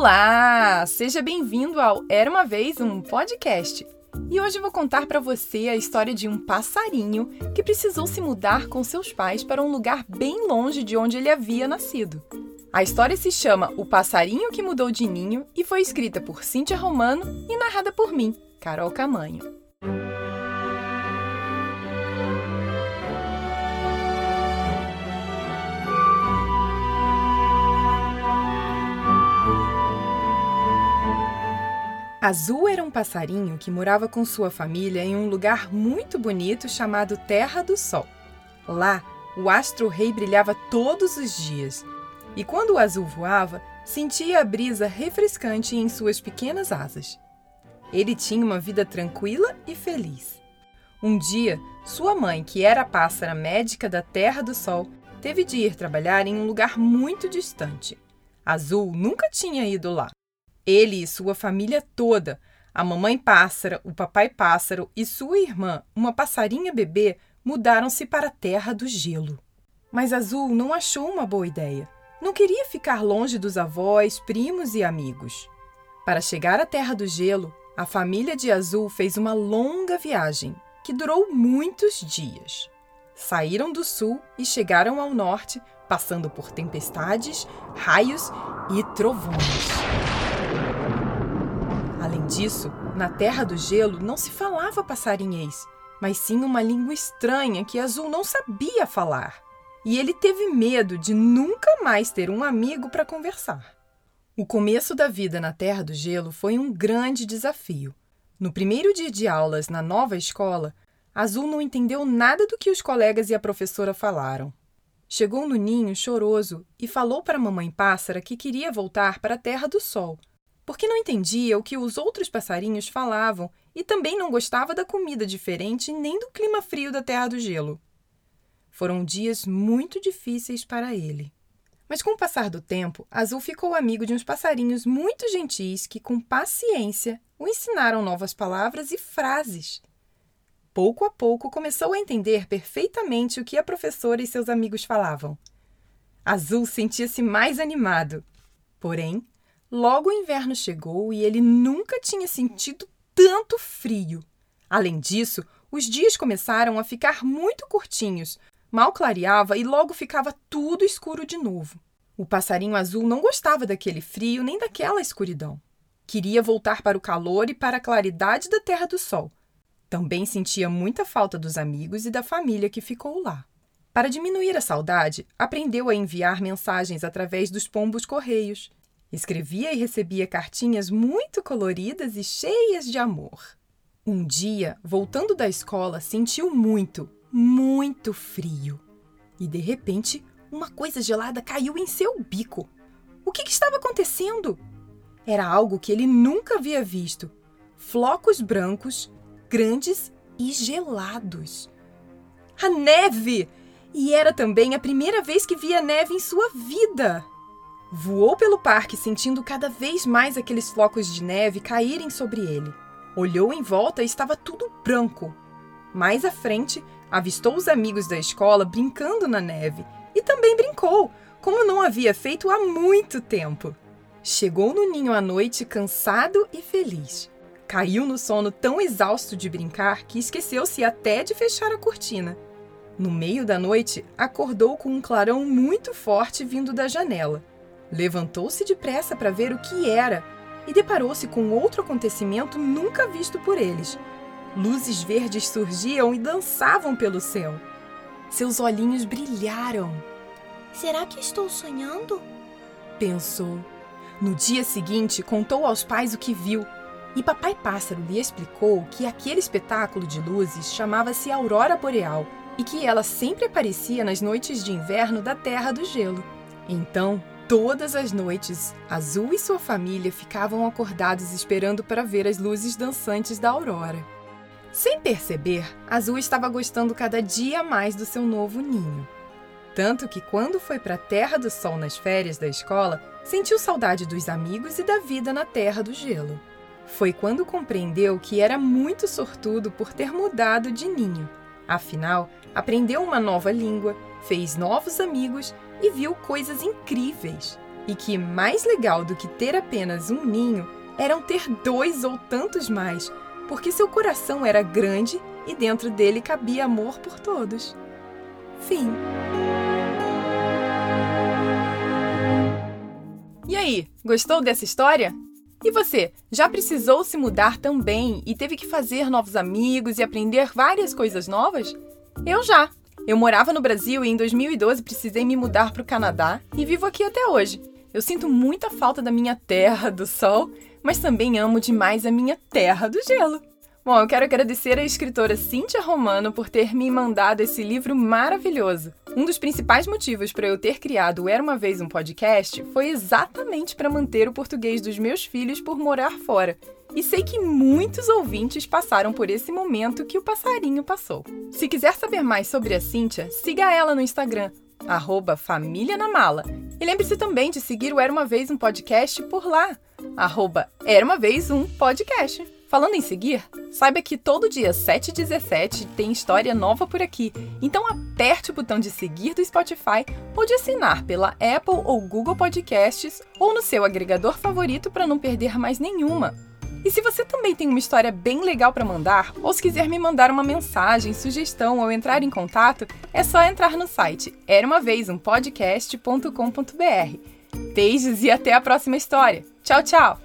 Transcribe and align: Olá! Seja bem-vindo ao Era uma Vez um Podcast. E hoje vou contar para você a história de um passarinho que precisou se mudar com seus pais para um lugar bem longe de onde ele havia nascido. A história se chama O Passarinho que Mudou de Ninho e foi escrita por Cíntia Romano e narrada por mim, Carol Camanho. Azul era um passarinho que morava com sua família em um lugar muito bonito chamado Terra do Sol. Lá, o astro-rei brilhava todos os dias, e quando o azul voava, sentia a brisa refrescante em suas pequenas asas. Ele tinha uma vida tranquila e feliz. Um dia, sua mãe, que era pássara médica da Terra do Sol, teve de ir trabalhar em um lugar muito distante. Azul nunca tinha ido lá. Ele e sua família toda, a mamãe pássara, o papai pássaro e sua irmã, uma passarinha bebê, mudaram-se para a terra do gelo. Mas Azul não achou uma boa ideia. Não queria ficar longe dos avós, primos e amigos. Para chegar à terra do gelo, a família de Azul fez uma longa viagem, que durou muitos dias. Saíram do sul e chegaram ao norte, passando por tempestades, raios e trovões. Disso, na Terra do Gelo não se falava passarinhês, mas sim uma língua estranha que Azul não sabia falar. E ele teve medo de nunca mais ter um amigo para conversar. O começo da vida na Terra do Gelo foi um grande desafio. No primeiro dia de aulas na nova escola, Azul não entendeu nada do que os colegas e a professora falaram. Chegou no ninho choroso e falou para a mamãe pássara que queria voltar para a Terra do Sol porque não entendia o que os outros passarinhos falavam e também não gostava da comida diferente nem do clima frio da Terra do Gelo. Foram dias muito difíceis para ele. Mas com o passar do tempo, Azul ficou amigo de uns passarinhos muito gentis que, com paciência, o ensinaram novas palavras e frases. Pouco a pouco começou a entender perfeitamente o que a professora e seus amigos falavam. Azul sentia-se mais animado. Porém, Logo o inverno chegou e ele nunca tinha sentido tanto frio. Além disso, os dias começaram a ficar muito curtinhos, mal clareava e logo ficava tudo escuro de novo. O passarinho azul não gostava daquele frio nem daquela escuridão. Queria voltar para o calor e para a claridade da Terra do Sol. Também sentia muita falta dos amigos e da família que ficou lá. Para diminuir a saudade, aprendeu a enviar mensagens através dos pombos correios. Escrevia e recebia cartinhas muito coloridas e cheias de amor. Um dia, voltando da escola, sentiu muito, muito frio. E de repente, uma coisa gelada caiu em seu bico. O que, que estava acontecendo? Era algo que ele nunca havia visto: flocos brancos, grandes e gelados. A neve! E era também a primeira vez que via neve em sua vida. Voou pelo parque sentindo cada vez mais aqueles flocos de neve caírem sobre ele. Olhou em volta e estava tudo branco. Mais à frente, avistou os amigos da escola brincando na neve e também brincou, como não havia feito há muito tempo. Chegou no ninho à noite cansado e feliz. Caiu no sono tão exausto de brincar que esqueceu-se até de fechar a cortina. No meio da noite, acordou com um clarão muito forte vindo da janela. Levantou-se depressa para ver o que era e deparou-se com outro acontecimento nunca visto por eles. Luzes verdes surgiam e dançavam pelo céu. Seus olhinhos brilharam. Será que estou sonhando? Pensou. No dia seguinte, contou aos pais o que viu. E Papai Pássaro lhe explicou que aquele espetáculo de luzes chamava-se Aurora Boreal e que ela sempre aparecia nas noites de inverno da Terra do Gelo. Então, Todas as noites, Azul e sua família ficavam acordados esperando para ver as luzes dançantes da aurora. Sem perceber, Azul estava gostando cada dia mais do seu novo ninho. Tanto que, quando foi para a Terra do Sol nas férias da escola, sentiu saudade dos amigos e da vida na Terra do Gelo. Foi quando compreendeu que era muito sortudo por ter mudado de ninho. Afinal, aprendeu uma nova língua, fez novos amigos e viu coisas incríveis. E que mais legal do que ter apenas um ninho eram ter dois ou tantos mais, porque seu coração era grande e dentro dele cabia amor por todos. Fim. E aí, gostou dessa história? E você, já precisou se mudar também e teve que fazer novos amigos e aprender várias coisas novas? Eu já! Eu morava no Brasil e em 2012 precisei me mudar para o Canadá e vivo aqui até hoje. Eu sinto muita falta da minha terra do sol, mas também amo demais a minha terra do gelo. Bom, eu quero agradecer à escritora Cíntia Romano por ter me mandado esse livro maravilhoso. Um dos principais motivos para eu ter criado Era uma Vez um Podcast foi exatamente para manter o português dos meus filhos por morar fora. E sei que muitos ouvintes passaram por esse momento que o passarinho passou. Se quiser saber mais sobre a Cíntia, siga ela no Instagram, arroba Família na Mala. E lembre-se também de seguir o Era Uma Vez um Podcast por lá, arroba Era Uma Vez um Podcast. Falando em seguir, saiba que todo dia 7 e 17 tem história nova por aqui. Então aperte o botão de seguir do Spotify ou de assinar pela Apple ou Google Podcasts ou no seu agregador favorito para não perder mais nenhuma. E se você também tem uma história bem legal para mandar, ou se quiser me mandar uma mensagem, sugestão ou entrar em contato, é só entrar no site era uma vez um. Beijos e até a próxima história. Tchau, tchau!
Olá! 0.00 0.86
Seja 0.86 1.20
bem-vindo 1.20 1.78
ao 1.78 2.02
Era 2.08 2.30
uma 2.30 2.42
Vez 2.42 2.80
um 2.80 3.02
Podcast. 3.02 3.86
E 4.30 4.40
hoje 4.40 4.58
vou 4.58 4.72
contar 4.72 5.04
para 5.04 5.20
você 5.20 5.68
a 5.68 5.76
história 5.76 6.14
de 6.14 6.26
um 6.26 6.38
passarinho 6.38 7.26
que 7.54 7.62
precisou 7.62 8.06
se 8.06 8.18
mudar 8.18 8.66
com 8.66 8.82
seus 8.82 9.12
pais 9.12 9.44
para 9.44 9.62
um 9.62 9.70
lugar 9.70 10.02
bem 10.08 10.48
longe 10.48 10.82
de 10.82 10.96
onde 10.96 11.18
ele 11.18 11.28
havia 11.28 11.68
nascido. 11.68 12.22
A 12.72 12.82
história 12.82 13.14
se 13.14 13.30
chama 13.30 13.74
O 13.76 13.84
Passarinho 13.84 14.50
que 14.50 14.62
Mudou 14.62 14.90
de 14.90 15.06
Ninho 15.06 15.44
e 15.54 15.62
foi 15.62 15.82
escrita 15.82 16.18
por 16.18 16.42
Cíntia 16.44 16.78
Romano 16.78 17.46
e 17.46 17.54
narrada 17.58 17.92
por 17.92 18.10
mim, 18.10 18.34
Carol 18.58 18.90
Camanho. 18.90 19.60
Azul 32.20 32.68
era 32.68 32.84
um 32.84 32.90
passarinho 32.90 33.56
que 33.56 33.70
morava 33.70 34.06
com 34.06 34.26
sua 34.26 34.50
família 34.50 35.02
em 35.02 35.16
um 35.16 35.30
lugar 35.30 35.72
muito 35.72 36.18
bonito 36.18 36.68
chamado 36.68 37.16
Terra 37.16 37.62
do 37.62 37.78
Sol. 37.78 38.06
Lá, 38.68 39.02
o 39.38 39.48
astro-rei 39.48 40.12
brilhava 40.12 40.54
todos 40.70 41.16
os 41.16 41.34
dias, 41.38 41.82
e 42.36 42.44
quando 42.44 42.74
o 42.74 42.78
azul 42.78 43.06
voava, 43.06 43.62
sentia 43.86 44.38
a 44.38 44.44
brisa 44.44 44.86
refrescante 44.86 45.76
em 45.76 45.88
suas 45.88 46.20
pequenas 46.20 46.72
asas. 46.72 47.18
Ele 47.90 48.14
tinha 48.14 48.44
uma 48.44 48.60
vida 48.60 48.84
tranquila 48.84 49.56
e 49.66 49.74
feliz. 49.74 50.38
Um 51.02 51.16
dia, 51.16 51.58
sua 51.86 52.14
mãe, 52.14 52.44
que 52.44 52.62
era 52.62 52.84
pássara 52.84 53.34
médica 53.34 53.88
da 53.88 54.02
Terra 54.02 54.42
do 54.42 54.54
Sol, 54.54 54.90
teve 55.22 55.42
de 55.42 55.56
ir 55.56 55.74
trabalhar 55.74 56.26
em 56.26 56.36
um 56.36 56.46
lugar 56.46 56.78
muito 56.78 57.30
distante. 57.30 57.96
Azul 58.44 58.92
nunca 58.92 59.30
tinha 59.30 59.66
ido 59.66 59.90
lá. 59.90 60.10
Ele 60.66 61.02
e 61.02 61.06
sua 61.06 61.34
família 61.34 61.82
toda, 61.94 62.40
a 62.72 62.84
mamãe 62.84 63.18
pássara, 63.18 63.80
o 63.82 63.92
papai 63.92 64.28
pássaro 64.28 64.90
e 64.94 65.04
sua 65.04 65.38
irmã, 65.38 65.82
uma 65.94 66.12
passarinha 66.12 66.72
bebê, 66.72 67.18
mudaram-se 67.44 68.06
para 68.06 68.28
a 68.28 68.30
terra 68.30 68.72
do 68.72 68.86
gelo. 68.86 69.38
Mas 69.90 70.12
Azul 70.12 70.48
não 70.50 70.72
achou 70.72 71.08
uma 71.08 71.26
boa 71.26 71.46
ideia. 71.46 71.88
Não 72.22 72.32
queria 72.32 72.64
ficar 72.66 73.02
longe 73.02 73.38
dos 73.38 73.58
avós, 73.58 74.20
primos 74.20 74.74
e 74.74 74.84
amigos. 74.84 75.48
Para 76.04 76.20
chegar 76.20 76.60
à 76.60 76.66
terra 76.66 76.94
do 76.94 77.06
gelo, 77.06 77.52
a 77.76 77.86
família 77.86 78.36
de 78.36 78.52
Azul 78.52 78.88
fez 78.88 79.16
uma 79.16 79.32
longa 79.32 79.98
viagem, 79.98 80.54
que 80.84 80.92
durou 80.92 81.32
muitos 81.32 82.00
dias. 82.00 82.70
Saíram 83.14 83.72
do 83.72 83.82
sul 83.82 84.20
e 84.38 84.44
chegaram 84.44 85.00
ao 85.00 85.12
norte, 85.12 85.60
passando 85.88 86.30
por 86.30 86.52
tempestades, 86.52 87.48
raios 87.74 88.30
e 88.70 88.84
trovões. 88.94 89.79
Disso, 92.30 92.70
na 92.94 93.08
Terra 93.08 93.42
do 93.42 93.56
Gelo 93.56 93.98
não 93.98 94.16
se 94.16 94.30
falava 94.30 94.84
passarinhês, 94.84 95.66
mas 96.00 96.16
sim 96.16 96.44
uma 96.44 96.62
língua 96.62 96.94
estranha 96.94 97.64
que 97.64 97.76
Azul 97.76 98.08
não 98.08 98.22
sabia 98.22 98.86
falar. 98.86 99.42
E 99.84 99.98
ele 99.98 100.14
teve 100.14 100.46
medo 100.46 100.96
de 100.96 101.12
nunca 101.12 101.82
mais 101.82 102.12
ter 102.12 102.30
um 102.30 102.44
amigo 102.44 102.88
para 102.88 103.04
conversar. 103.04 103.74
O 104.36 104.46
começo 104.46 104.94
da 104.94 105.08
vida 105.08 105.40
na 105.40 105.52
Terra 105.52 105.82
do 105.82 105.92
Gelo 105.92 106.30
foi 106.30 106.56
um 106.56 106.72
grande 106.72 107.26
desafio. 107.26 107.92
No 108.38 108.52
primeiro 108.52 108.94
dia 108.94 109.10
de 109.10 109.26
aulas 109.26 109.68
na 109.68 109.82
nova 109.82 110.16
escola, 110.16 110.72
Azul 111.12 111.48
não 111.48 111.60
entendeu 111.60 112.04
nada 112.04 112.46
do 112.46 112.56
que 112.56 112.70
os 112.70 112.80
colegas 112.80 113.28
e 113.28 113.34
a 113.34 113.40
professora 113.40 113.92
falaram. 113.92 114.52
Chegou 115.08 115.48
no 115.48 115.56
ninho 115.56 115.96
choroso 115.96 116.64
e 116.78 116.86
falou 116.86 117.24
para 117.24 117.38
a 117.38 117.40
mamãe 117.40 117.72
pássara 117.72 118.20
que 118.20 118.36
queria 118.36 118.70
voltar 118.70 119.18
para 119.18 119.34
a 119.34 119.38
Terra 119.38 119.66
do 119.66 119.80
Sol 119.80 120.16
porque 120.70 120.86
não 120.86 120.98
entendia 120.98 121.58
o 121.58 121.64
que 121.64 121.76
os 121.76 121.98
outros 121.98 122.28
passarinhos 122.28 122.86
falavam 122.86 123.50
e 123.74 123.82
também 123.82 124.16
não 124.16 124.30
gostava 124.30 124.72
da 124.72 124.84
comida 124.84 125.26
diferente 125.26 125.92
nem 125.92 126.16
do 126.16 126.30
clima 126.30 126.62
frio 126.62 126.92
da 126.92 127.02
Terra 127.02 127.26
do 127.26 127.40
Gelo. 127.40 127.80
Foram 128.70 129.04
dias 129.04 129.44
muito 129.46 130.00
difíceis 130.00 130.64
para 130.64 130.94
ele. 130.94 131.32
Mas 131.88 132.02
com 132.02 132.10
o 132.12 132.16
passar 132.16 132.48
do 132.48 132.60
tempo, 132.60 133.04
Azul 133.10 133.40
ficou 133.40 133.74
amigo 133.74 134.06
de 134.06 134.14
uns 134.14 134.22
passarinhos 134.22 134.86
muito 134.86 135.28
gentis 135.32 135.88
que, 135.88 135.98
com 135.98 136.20
paciência, 136.20 137.20
o 137.36 137.48
ensinaram 137.48 138.00
novas 138.00 138.32
palavras 138.32 138.92
e 138.92 138.96
frases. 138.96 139.82
Pouco 140.72 141.04
a 141.04 141.10
pouco 141.10 141.50
começou 141.50 141.94
a 141.94 141.98
entender 141.98 142.46
perfeitamente 142.46 143.40
o 143.40 143.44
que 143.44 143.58
a 143.58 143.64
professora 143.64 144.22
e 144.22 144.26
seus 144.26 144.48
amigos 144.48 144.84
falavam. 144.84 145.36
Azul 146.24 146.64
sentia-se 146.64 147.22
mais 147.22 147.58
animado. 147.58 148.22
Porém, 148.78 149.26
Logo 149.70 150.10
o 150.10 150.12
inverno 150.12 150.54
chegou 150.56 151.12
e 151.12 151.22
ele 151.22 151.40
nunca 151.40 152.00
tinha 152.00 152.26
sentido 152.26 152.88
tanto 153.14 153.56
frio. 153.58 154.24
Além 154.68 154.98
disso, 154.98 155.44
os 155.70 155.84
dias 155.84 156.16
começaram 156.16 156.78
a 156.78 156.84
ficar 156.84 157.22
muito 157.24 157.66
curtinhos, 157.68 158.38
mal 158.70 158.92
clareava 158.92 159.56
e 159.56 159.62
logo 159.62 159.94
ficava 159.94 160.34
tudo 160.48 160.84
escuro 160.84 161.24
de 161.24 161.36
novo. 161.36 161.78
O 162.16 162.26
passarinho 162.26 162.74
azul 162.74 163.06
não 163.06 163.20
gostava 163.20 163.64
daquele 163.64 164.00
frio 164.00 164.42
nem 164.42 164.58
daquela 164.58 165.00
escuridão. 165.00 165.60
Queria 166.06 166.42
voltar 166.42 166.82
para 166.82 166.98
o 166.98 167.00
calor 167.00 167.48
e 167.48 167.54
para 167.54 167.76
a 167.76 167.80
claridade 167.80 168.48
da 168.48 168.60
Terra 168.60 168.86
do 168.86 168.98
Sol. 168.98 169.30
Também 169.88 170.26
sentia 170.26 170.68
muita 170.68 171.04
falta 171.04 171.38
dos 171.38 171.56
amigos 171.56 172.06
e 172.06 172.10
da 172.10 172.22
família 172.22 172.68
que 172.68 172.80
ficou 172.80 173.22
lá. 173.22 173.44
Para 173.92 174.08
diminuir 174.08 174.56
a 174.56 174.60
saudade, 174.60 175.26
aprendeu 175.38 175.88
a 175.88 175.94
enviar 175.94 176.40
mensagens 176.40 177.04
através 177.04 177.50
dos 177.50 177.66
pombos 177.66 178.04
correios. 178.04 178.70
Escrevia 179.12 179.72
e 179.72 179.78
recebia 179.78 180.26
cartinhas 180.26 180.88
muito 180.88 181.42
coloridas 181.42 182.16
e 182.16 182.22
cheias 182.22 182.84
de 182.84 182.96
amor. 182.96 183.58
Um 184.06 184.24
dia, 184.24 184.78
voltando 184.84 185.34
da 185.34 185.48
escola, 185.48 186.00
sentiu 186.00 186.54
muito, 186.54 187.10
muito 187.32 188.12
frio. 188.12 188.80
E 189.38 189.48
de 189.48 189.58
repente, 189.58 190.24
uma 190.50 190.70
coisa 190.70 191.02
gelada 191.02 191.42
caiu 191.42 191.76
em 191.76 191.88
seu 191.88 192.20
bico. 192.20 192.68
O 193.24 193.32
que, 193.32 193.42
que 193.42 193.50
estava 193.50 193.76
acontecendo? 193.76 194.56
Era 195.26 195.44
algo 195.44 195.78
que 195.78 195.90
ele 195.90 196.06
nunca 196.06 196.56
havia 196.56 196.82
visto: 196.82 197.30
flocos 197.76 198.40
brancos, 198.40 199.12
grandes 199.48 200.12
e 200.38 200.52
gelados. 200.52 201.68
A 202.62 202.68
neve! 202.68 203.48
E 203.92 204.14
era 204.14 204.32
também 204.32 204.74
a 204.74 204.78
primeira 204.78 205.20
vez 205.20 205.44
que 205.44 205.56
via 205.56 205.82
neve 205.82 206.14
em 206.14 206.20
sua 206.20 206.48
vida. 206.50 207.24
Voou 207.92 208.36
pelo 208.36 208.56
parque 208.56 208.96
sentindo 208.96 209.42
cada 209.42 209.68
vez 209.68 210.06
mais 210.06 210.38
aqueles 210.38 210.70
flocos 210.70 211.12
de 211.12 211.24
neve 211.24 211.58
caírem 211.58 212.08
sobre 212.08 212.40
ele. 212.40 212.72
Olhou 213.16 213.52
em 213.52 213.62
volta 213.62 214.00
e 214.00 214.06
estava 214.06 214.36
tudo 214.36 214.70
branco. 214.84 215.34
Mais 215.92 216.24
à 216.24 216.30
frente, 216.30 216.84
avistou 217.10 217.56
os 217.56 217.66
amigos 217.66 218.06
da 218.06 218.16
escola 218.16 218.64
brincando 218.64 219.26
na 219.26 219.40
neve 219.40 219.84
e 220.14 220.22
também 220.22 220.56
brincou, 220.56 221.10
como 221.40 221.64
não 221.64 221.82
havia 221.82 222.14
feito 222.14 222.48
há 222.48 222.60
muito 222.60 223.20
tempo. 223.20 223.74
Chegou 224.22 224.72
no 224.72 224.92
ninho 224.92 225.12
à 225.12 225.20
noite 225.20 225.64
cansado 225.64 226.46
e 226.52 226.62
feliz. 226.62 227.28
Caiu 227.66 228.06
no 228.06 228.16
sono 228.16 228.52
tão 228.52 228.80
exausto 228.80 229.36
de 229.36 229.50
brincar 229.50 230.04
que 230.04 230.20
esqueceu-se 230.20 230.84
até 230.84 231.24
de 231.24 231.34
fechar 231.34 231.72
a 231.72 231.78
cortina. 231.78 232.38
No 232.96 233.10
meio 233.10 233.44
da 233.44 233.58
noite, 233.58 234.04
acordou 234.16 234.76
com 234.76 234.90
um 234.90 235.00
clarão 235.00 235.44
muito 235.44 235.92
forte 235.92 236.44
vindo 236.44 236.72
da 236.72 236.86
janela. 236.86 237.42
Levantou-se 237.92 238.64
depressa 238.64 239.16
para 239.16 239.30
ver 239.30 239.52
o 239.52 239.58
que 239.58 239.90
era 239.90 240.22
e 240.66 240.72
deparou-se 240.72 241.26
com 241.26 241.50
outro 241.50 241.82
acontecimento 241.82 242.58
nunca 242.58 243.08
visto 243.08 243.38
por 243.40 243.58
eles. 243.58 243.98
Luzes 244.56 245.02
verdes 245.02 245.48
surgiam 245.48 246.14
e 246.14 246.18
dançavam 246.18 246.94
pelo 246.94 247.20
céu. 247.20 247.54
Seus 248.30 248.60
olhinhos 248.60 249.04
brilharam. 249.04 249.92
Será 250.72 251.04
que 251.04 251.20
estou 251.20 251.48
sonhando? 251.48 252.20
Pensou. 252.98 253.58
No 254.20 254.34
dia 254.34 254.62
seguinte, 254.62 255.22
contou 255.22 255.66
aos 255.66 255.82
pais 255.82 256.14
o 256.14 256.18
que 256.18 256.34
viu. 256.34 256.64
E 257.16 257.22
Papai 257.22 257.56
Pássaro 257.56 258.00
lhe 258.08 258.20
explicou 258.20 258.86
que 258.90 259.06
aquele 259.06 259.40
espetáculo 259.40 260.06
de 260.06 260.20
luzes 260.20 260.72
chamava-se 260.72 261.30
Aurora 261.30 261.76
Boreal 261.76 262.24
e 262.56 262.62
que 262.62 262.86
ela 262.86 263.02
sempre 263.02 263.46
aparecia 263.46 264.04
nas 264.04 264.20
noites 264.20 264.62
de 264.62 264.72
inverno 264.72 265.20
da 265.20 265.34
Terra 265.34 265.72
do 265.72 265.84
Gelo. 265.84 266.22
Então, 266.68 267.20
Todas 267.50 267.96
as 267.96 268.12
noites, 268.12 268.72
Azul 268.88 269.32
e 269.32 269.38
sua 269.38 269.58
família 269.58 270.12
ficavam 270.12 270.64
acordados 270.64 271.32
esperando 271.32 271.82
para 271.82 272.04
ver 272.04 272.24
as 272.28 272.38
luzes 272.38 272.76
dançantes 272.76 273.40
da 273.40 273.50
aurora. 273.50 274.06
Sem 274.72 275.00
perceber, 275.00 275.66
Azul 275.90 276.16
estava 276.16 276.48
gostando 276.48 276.94
cada 276.94 277.20
dia 277.20 277.64
mais 277.64 277.96
do 277.96 278.06
seu 278.06 278.22
novo 278.22 278.60
ninho. 278.60 279.04
Tanto 279.74 280.06
que, 280.06 280.20
quando 280.20 280.60
foi 280.60 280.78
para 280.78 280.94
a 280.94 280.96
Terra 280.96 281.38
do 281.38 281.50
Sol 281.50 281.76
nas 281.76 281.96
férias 281.96 282.38
da 282.38 282.46
escola, 282.46 283.02
sentiu 283.24 283.58
saudade 283.58 284.06
dos 284.06 284.28
amigos 284.28 284.78
e 284.78 284.84
da 284.84 285.00
vida 285.00 285.32
na 285.32 285.44
Terra 285.44 285.82
do 285.82 285.92
Gelo. 285.92 286.40
Foi 286.86 287.12
quando 287.12 287.44
compreendeu 287.44 288.20
que 288.20 288.40
era 288.40 288.56
muito 288.56 289.08
sortudo 289.08 289.72
por 289.72 289.92
ter 289.92 290.12
mudado 290.12 290.70
de 290.70 290.86
ninho. 290.86 291.28
Afinal, 291.66 292.30
aprendeu 292.54 293.02
uma 293.02 293.18
nova 293.18 293.50
língua, 293.50 293.96
fez 294.22 294.56
novos 294.56 295.00
amigos 295.00 295.52
e 295.82 295.90
viu 295.90 296.14
coisas 296.14 296.62
incríveis. 296.62 297.58
E 297.86 297.94
que 297.94 298.16
mais 298.18 298.64
legal 298.64 299.04
do 299.04 299.16
que 299.16 299.26
ter 299.26 299.56
apenas 299.56 300.10
um 300.10 300.24
ninho 300.24 300.68
eram 300.98 301.22
ter 301.22 301.48
dois 301.64 302.04
ou 302.04 302.18
tantos 302.18 302.68
mais, 302.68 303.10
porque 303.48 303.72
seu 303.72 303.88
coração 303.88 304.44
era 304.44 304.62
grande 304.62 305.20
e 305.46 305.54
dentro 305.54 305.90
dele 305.90 306.20
cabia 306.20 306.66
amor 306.66 306.98
por 306.98 307.18
todos. 307.18 307.76
Fim. 308.60 308.92
E 313.48 313.56
aí, 313.56 313.88
gostou 314.04 314.40
dessa 314.40 314.64
história? 314.64 315.12
E 315.64 315.70
você, 315.70 316.12
já 316.30 316.48
precisou 316.48 317.02
se 317.02 317.16
mudar 317.16 317.58
também 317.58 318.22
e 318.24 318.34
teve 318.34 318.56
que 318.56 318.66
fazer 318.66 319.10
novos 319.10 319.36
amigos 319.36 319.98
e 319.98 320.02
aprender 320.02 320.50
várias 320.54 320.94
coisas 320.94 321.26
novas? 321.26 321.74
Eu 322.24 322.42
já! 322.42 322.70
Eu 323.06 323.16
morava 323.16 323.52
no 323.52 323.60
Brasil 323.60 324.04
e 324.04 324.08
em 324.08 324.16
2012 324.16 324.82
precisei 324.82 325.24
me 325.24 325.36
mudar 325.36 325.72
para 325.72 325.82
o 325.82 325.84
Canadá 325.84 326.40
e 326.56 326.64
vivo 326.64 326.86
aqui 326.86 327.02
até 327.02 327.26
hoje. 327.26 327.60
Eu 327.92 328.00
sinto 328.00 328.28
muita 328.28 328.70
falta 328.70 329.02
da 329.02 329.10
minha 329.10 329.34
terra 329.34 329.90
do 329.90 330.06
sol, 330.06 330.50
mas 330.82 330.98
também 330.98 331.38
amo 331.38 331.58
demais 331.58 332.06
a 332.06 332.10
minha 332.10 332.38
terra 332.50 332.88
do 332.88 333.02
gelo. 333.02 333.40
Bom, 333.82 333.98
eu 333.98 334.06
quero 334.06 334.24
agradecer 334.24 334.78
à 334.78 334.84
escritora 334.84 335.36
Cíntia 335.36 335.80
Romano 335.80 336.32
por 336.32 336.48
ter 336.48 336.74
me 336.74 336.90
mandado 336.90 337.40
esse 337.40 337.62
livro 337.62 337.96
maravilhoso. 337.96 338.92
Um 339.16 339.24
dos 339.24 339.38
principais 339.38 339.86
motivos 339.86 340.32
para 340.32 340.46
eu 340.46 340.58
ter 340.58 340.78
criado 340.78 341.28
Era 341.28 341.42
uma 341.42 341.56
Vez 341.56 341.80
um 341.80 341.88
Podcast 341.88 342.62
foi 342.72 342.90
exatamente 342.90 343.74
para 343.74 343.90
manter 343.90 344.28
o 344.28 344.32
português 344.32 344.80
dos 344.80 344.98
meus 344.98 345.24
filhos 345.24 345.60
por 345.60 345.78
morar 345.78 346.12
fora. 346.12 346.56
E 346.94 347.02
sei 347.02 347.22
que 347.22 347.38
muitos 347.38 348.08
ouvintes 348.08 348.66
passaram 348.66 349.12
por 349.12 349.30
esse 349.30 349.52
momento 349.52 350.04
que 350.04 350.18
o 350.18 350.22
passarinho 350.22 350.82
passou. 350.82 351.24
Se 351.50 351.68
quiser 351.68 351.94
saber 351.94 352.22
mais 352.22 352.48
sobre 352.48 352.74
a 352.74 352.80
Cíntia, 352.80 353.30
siga 353.30 353.72
ela 353.72 353.94
no 353.94 354.00
Instagram, 354.00 354.50
arroba 354.86 355.36
Família 355.36 355.96
na 355.96 356.08
Mala. 356.08 356.44
E 356.80 356.84
lembre-se 356.84 357.16
também 357.16 357.50
de 357.50 357.60
seguir 357.60 357.92
o 357.92 358.00
Era 358.00 358.12
Uma 358.12 358.24
Vez 358.24 358.50
um 358.50 358.56
Podcast 358.56 359.22
por 359.24 359.46
lá, 359.46 359.76
arroba 360.16 360.68
Era 360.84 361.04
Uma 361.04 361.18
Vez 361.18 361.50
um 361.50 361.66
Podcast. 361.66 362.46
Falando 362.70 362.94
em 362.94 363.00
seguir, 363.00 363.42
saiba 363.72 364.00
que 364.00 364.16
todo 364.16 364.48
dia 364.48 364.72
7 364.72 365.08
e 365.08 365.12
17 365.12 365.86
tem 365.88 366.12
história 366.12 366.54
nova 366.54 366.86
por 366.86 367.02
aqui. 367.02 367.32
Então 367.60 367.84
aperte 367.84 368.52
o 368.52 368.54
botão 368.54 368.78
de 368.78 368.92
seguir 368.92 369.34
do 369.34 369.44
Spotify 369.44 370.06
ou 370.36 370.46
de 370.46 370.54
assinar 370.54 371.04
pela 371.04 371.30
Apple 371.30 371.82
ou 371.84 372.00
Google 372.00 372.36
Podcasts 372.36 373.20
ou 373.40 373.52
no 373.52 373.60
seu 373.60 373.84
agregador 373.84 374.38
favorito 374.38 374.88
para 374.88 375.04
não 375.04 375.18
perder 375.18 375.58
mais 375.58 375.80
nenhuma. 375.80 376.32
E 376.84 376.90
se 376.90 377.00
você 377.00 377.24
também 377.24 377.54
tem 377.54 377.68
uma 377.68 377.78
história 377.78 378.10
bem 378.10 378.42
legal 378.42 378.72
para 378.72 378.84
mandar, 378.84 379.32
ou 379.42 379.52
se 379.52 379.62
quiser 379.62 379.88
me 379.88 379.98
mandar 379.98 380.30
uma 380.30 380.42
mensagem, 380.42 381.12
sugestão 381.12 381.78
ou 381.78 381.92
entrar 381.92 382.22
em 382.22 382.30
contato, 382.30 382.86
é 383.12 383.22
só 383.22 383.42
entrar 383.42 383.76
no 383.76 383.86
site 383.86 384.34
era 384.46 384.66
uma 384.66 384.80
vez 384.80 385.08
um. 385.08 385.18
Beijos 387.74 388.22
e 388.22 388.30
até 388.30 388.52
a 388.52 388.60
próxima 388.60 388.96
história. 388.96 389.44
Tchau, 389.62 389.82
tchau! 389.82 390.18